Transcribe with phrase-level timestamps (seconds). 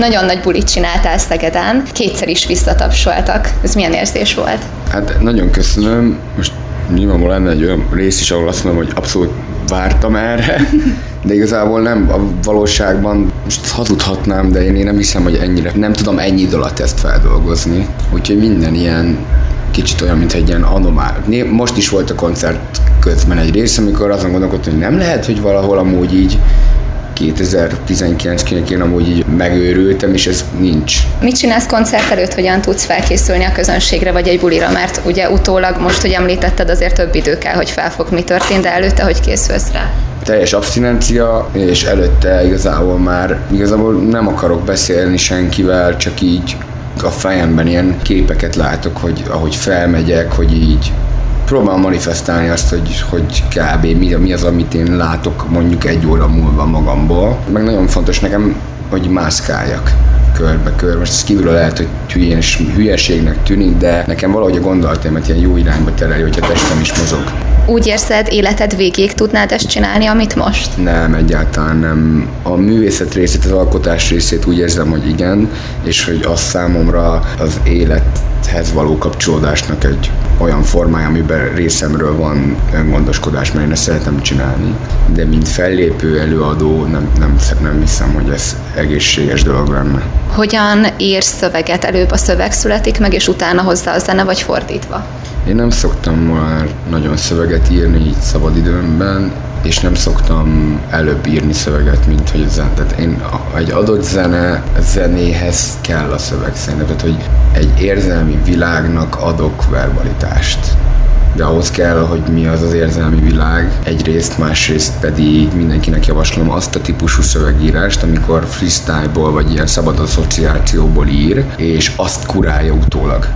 [0.00, 3.52] Nagyon nagy bulit csináltál Szegeden, kétszer is visszatapsoltak.
[3.62, 4.58] Ez milyen érzés volt?
[4.90, 6.18] Hát nagyon köszönöm.
[6.36, 6.52] Most
[6.94, 9.30] nyilvánvalóan lenne egy olyan rész is, ahol azt mondom, hogy abszolút
[9.68, 10.60] vártam erre,
[11.26, 15.92] de igazából nem a valóságban, most hazudhatnám, de én, én nem hiszem, hogy ennyire, nem
[15.92, 17.86] tudom ennyi idő alatt ezt feldolgozni.
[18.12, 19.18] Úgyhogy minden ilyen
[19.70, 21.24] kicsit olyan, mint egy ilyen anomál.
[21.50, 25.40] Most is volt a koncert közben egy rész, amikor azon gondolkodtam, hogy nem lehet, hogy
[25.40, 26.38] valahol amúgy így
[27.20, 30.96] 2019-nek én amúgy így megőrültem, és ez nincs.
[31.20, 34.70] Mit csinálsz koncert előtt, hogyan tudsz felkészülni a közönségre, vagy egy bulira?
[34.70, 38.72] Mert ugye utólag, most, hogy említetted, azért több idő kell, hogy felfog, mi történt, de
[38.72, 39.90] előtte hogy készülsz rá?
[40.22, 46.56] teljes abszinencia, és előtte igazából már igazából nem akarok beszélni senkivel, csak így
[47.02, 50.92] a fejemben ilyen képeket látok, hogy ahogy felmegyek, hogy így
[51.50, 53.82] próbálom manifestálni azt, hogy, hogy kb.
[53.82, 57.38] Mi, mi az, amit én látok mondjuk egy óra múlva magamból.
[57.52, 58.56] Meg nagyon fontos nekem,
[58.88, 59.92] hogy mászkáljak
[60.34, 60.98] körbe-körbe.
[60.98, 65.40] Most ez kívülről lehet, hogy hülyén és hülyeségnek tűnik, de nekem valahogy a gondolataimat ilyen
[65.40, 67.49] jó irányba tereli, hogyha testem is mozog.
[67.66, 70.76] Úgy érzed, életed végéig tudnád ezt csinálni, amit most?
[70.82, 72.28] Nem, egyáltalán nem.
[72.42, 75.50] A művészet részét, az alkotás részét úgy érzem, hogy igen,
[75.82, 83.52] és hogy az számomra az élethez való kapcsolódásnak egy olyan formája, amiben részemről van öngondoskodás,
[83.52, 84.74] mert én ezt szeretem csinálni.
[85.14, 90.02] De mint fellépő előadó nem, nem, nem hiszem, hogy ez egészséges dolog lenne.
[90.34, 91.84] Hogyan írsz szöveget?
[91.84, 95.04] Előbb a szöveg születik meg, és utána hozzá a zene, vagy fordítva?
[95.48, 102.06] Én nem szoktam már nagyon szöveget írni így szabadidőmben, és nem szoktam előbb írni szöveget,
[102.06, 102.70] mint hogy a zene.
[102.74, 103.22] Tehát én
[103.56, 106.86] egy adott zene, zenéhez kell a szöveg szerintem.
[106.86, 107.16] Tehát, hogy
[107.52, 110.76] egy érzelmi világnak adok verbalitást
[111.34, 113.78] de ahhoz kell, hogy mi az az érzelmi világ.
[113.84, 121.06] Egyrészt, másrészt pedig mindenkinek javaslom azt a típusú szövegírást, amikor freestyle-ból vagy ilyen szabad asszociációból
[121.06, 123.26] ír, és azt kurálja utólag.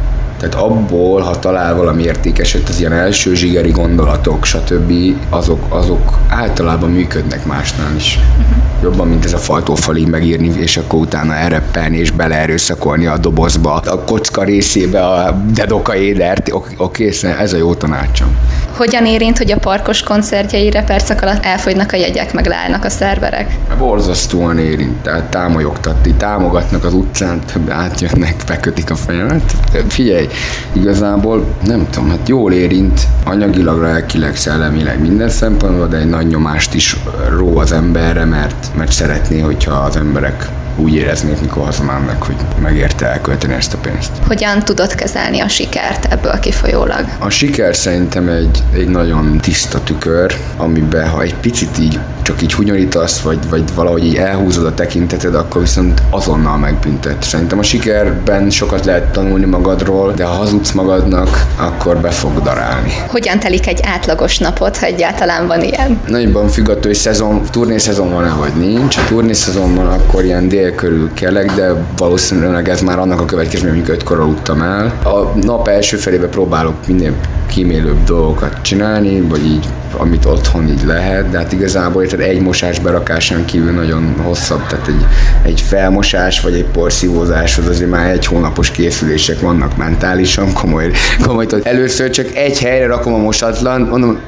[0.48, 4.93] Tehát abból, ha talál valami értékeset, az ilyen első zsigeri gondolatok, stb.,
[5.31, 8.19] azok, azok általában működnek másnál is.
[8.19, 8.83] Uh-huh.
[8.83, 14.04] Jobban, mint ez a faltófalig megírni, és akkor utána elreppelni és beleerőszakolni a dobozba, a
[14.04, 16.53] kocka részébe a dedoka édert.
[16.53, 18.37] Oké, okay, ez a jó tanácsom.
[18.77, 23.56] Hogyan érint, hogy a parkos koncertjeire percek alatt elfogynak a jegyek, meg leállnak a szerverek?
[23.78, 29.53] Borzasztóan érint, tehát támogatni, támogatnak az utcán, átjönnek, bekötik a fejemet.
[29.88, 30.28] Figyelj,
[30.72, 36.75] igazából nem tudom, hát jól érint anyagilag, lelkileg, szellemileg minden szempontból, de egy nagy nyomást
[36.75, 36.97] is
[37.37, 43.06] ró az emberre, mert, mert szeretné, hogyha az emberek úgy éreznék, mikor hazamennek, hogy megérte
[43.06, 44.11] elkölteni ezt a pénzt.
[44.27, 47.05] Hogyan tudod kezelni a sikert ebből kifolyólag?
[47.19, 52.54] A siker szerintem egy, egy nagyon tiszta tükör, amiben ha egy picit így csak így
[52.54, 57.22] hunyorítasz, vagy, vagy valahogy így elhúzod a tekinteted, akkor viszont azonnal megbüntet.
[57.22, 62.92] Szerintem a sikerben sokat lehet tanulni magadról, de ha hazudsz magadnak, akkor be fog darálni.
[63.08, 66.00] Hogyan telik egy átlagos napot, ha egyáltalán van ilyen?
[66.06, 68.96] Nagyban függ attól, hogy szezon, turnészezon van-e vagy nincs.
[68.96, 73.80] Ha turnészezon van, akkor ilyen dél körül kelek, de valószínűleg ez már annak a következmény,
[73.80, 74.92] hogy ötkor aludtam el.
[75.04, 77.14] A nap első felébe próbálok minden
[77.47, 82.78] kímélőbb dolgokat csinálni, vagy így amit otthon így lehet, de hát igazából tehát egy mosás
[82.78, 85.06] berakásán kívül nagyon hosszabb, tehát egy,
[85.43, 90.91] egy felmosás vagy egy porszívózáshoz azért már egy hónapos készülések vannak mentálisan, komoly,
[91.22, 94.19] komoly először csak egy helyre rakom a mosatlan, mondom,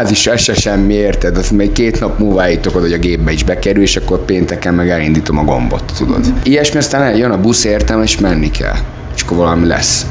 [0.00, 1.36] ez is ez se semmi, érted?
[1.36, 4.90] Azt még két nap múlva állítok hogy a gépbe is bekerül, és akkor pénteken meg
[4.90, 6.32] elindítom a gombot, tudod?
[6.42, 8.76] Ilyesmi aztán jön a busz értem, és menni kell.
[9.14, 10.06] És akkor valami lesz.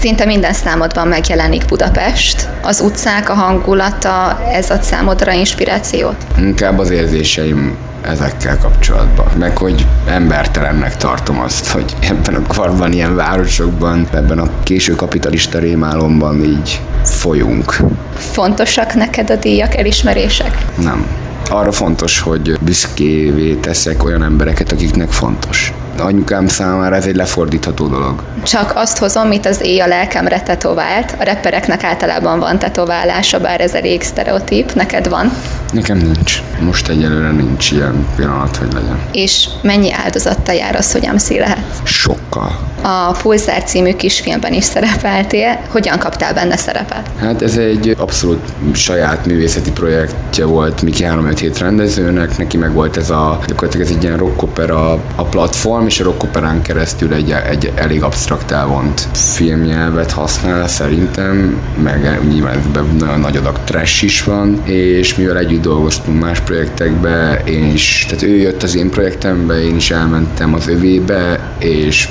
[0.00, 2.48] Szinte minden számodban megjelenik Budapest.
[2.62, 6.16] Az utcák, a hangulata, ez ad számodra inspirációt?
[6.38, 9.26] Inkább az érzéseim ezekkel kapcsolatban.
[9.38, 15.58] Meg hogy embertelennek tartom azt, hogy ebben a korban, ilyen városokban, ebben a késő kapitalista
[15.58, 17.76] rémálomban így folyunk.
[18.16, 20.64] Fontosak neked a díjak, elismerések?
[20.82, 21.06] Nem.
[21.50, 28.22] Arra fontos, hogy büszkévé teszek olyan embereket, akiknek fontos anyukám számára ez egy lefordítható dolog.
[28.42, 31.14] Csak azt hozom, mit az éj a lelkemre tetovált.
[31.18, 34.72] A repereknek általában van tetoválása, bár ez elég sztereotíp.
[34.72, 35.32] Neked van?
[35.72, 36.42] Nekem nincs.
[36.60, 38.98] Most egyelőre nincs ilyen pillanat, hogy legyen.
[39.12, 41.64] És mennyi áldozattal jár az, hogy MC lehet?
[41.82, 42.58] Sokkal.
[42.82, 45.60] A Pulzár című kisfilmben is szerepeltél.
[45.68, 47.10] Hogyan kaptál benne szerepet?
[47.20, 53.10] Hát ez egy abszolút saját művészeti projektje volt Miki 357 rendezőnek, neki meg volt ez
[53.10, 58.02] a, gyakorlatilag ez egy ilyen rockopera a platform, és a rockoperán keresztül egy, egy elég
[58.02, 65.14] absztrakt elvont filmnyelvet használ szerintem, meg nyilván ebben nagyon nagy adag trash is van, és
[65.16, 69.90] mivel együtt dolgoztunk más projektekbe, én is, tehát ő jött az én projektembe, én is
[69.90, 72.08] elmentem az övébe, és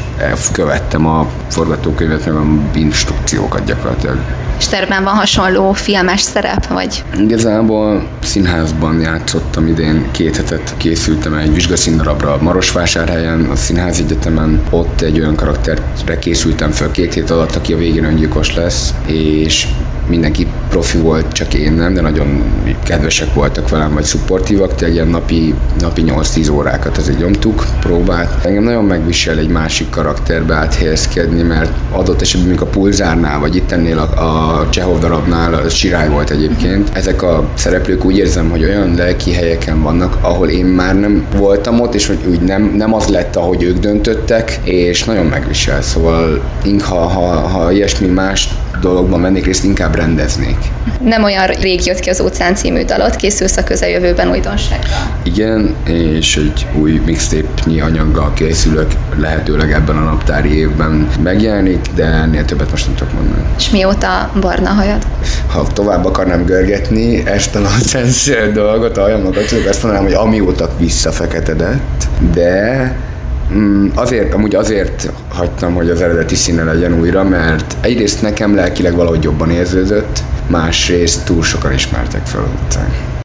[0.54, 4.18] követtem a forgatókönyvet, meg a instrukciókat gyakorlatilag.
[4.58, 7.04] És van hasonló filmes szerep, vagy?
[7.18, 14.64] Igazából színházban játszottam idén, két hetet készültem egy vizsgaszíndarabra Marosvásárhelyen, a Színház Egyetemen.
[14.70, 19.68] Ott egy olyan karakterre készültem fel két hét alatt, aki a végén öngyilkos lesz, és
[20.08, 22.44] mindenki profi volt, csak én nem, de nagyon
[22.84, 28.46] kedvesek voltak velem, vagy szupportívak, tényleg ilyen napi, napi 8-10 órákat azért nyomtuk, próbát.
[28.46, 33.72] Engem nagyon megvisel egy másik karakterbe áthelyezkedni, mert adott esetben, mint a pulzárnál, vagy itt
[33.72, 38.64] ennél a, a Csehov darabnál, a Sirály volt egyébként, ezek a szereplők úgy érzem, hogy
[38.64, 42.94] olyan lelki helyeken vannak, ahol én már nem voltam ott, és hogy úgy nem, nem
[42.94, 45.82] az lett, ahogy ők döntöttek, és nagyon megvisel.
[45.82, 46.42] Szóval
[46.84, 48.50] ha, ha, ha ilyesmi más
[48.86, 50.58] dologban mennék részt, inkább rendeznék.
[51.02, 54.96] Nem olyan rég jött ki az Óceán című dalot, készülsz a közeljövőben újdonságra.
[55.24, 58.88] Igen, és egy új mixtape-nyi anyaggal készülök,
[59.18, 63.44] lehetőleg ebben a naptári évben megjelenik, de ennél többet most nem tudok mondani.
[63.58, 65.06] És mióta barna hajad?
[65.48, 72.08] Ha tovább akarnám görgetni ezt a nonsense dolgot, a hajamokat, azt mondanám, hogy amióta visszafeketedett,
[72.34, 72.96] de
[73.96, 79.24] azért, amúgy azért hagytam, hogy az eredeti színe legyen újra, mert egyrészt nekem lelkileg valahogy
[79.24, 83.14] jobban érződött, másrészt túl sokan ismertek fel után.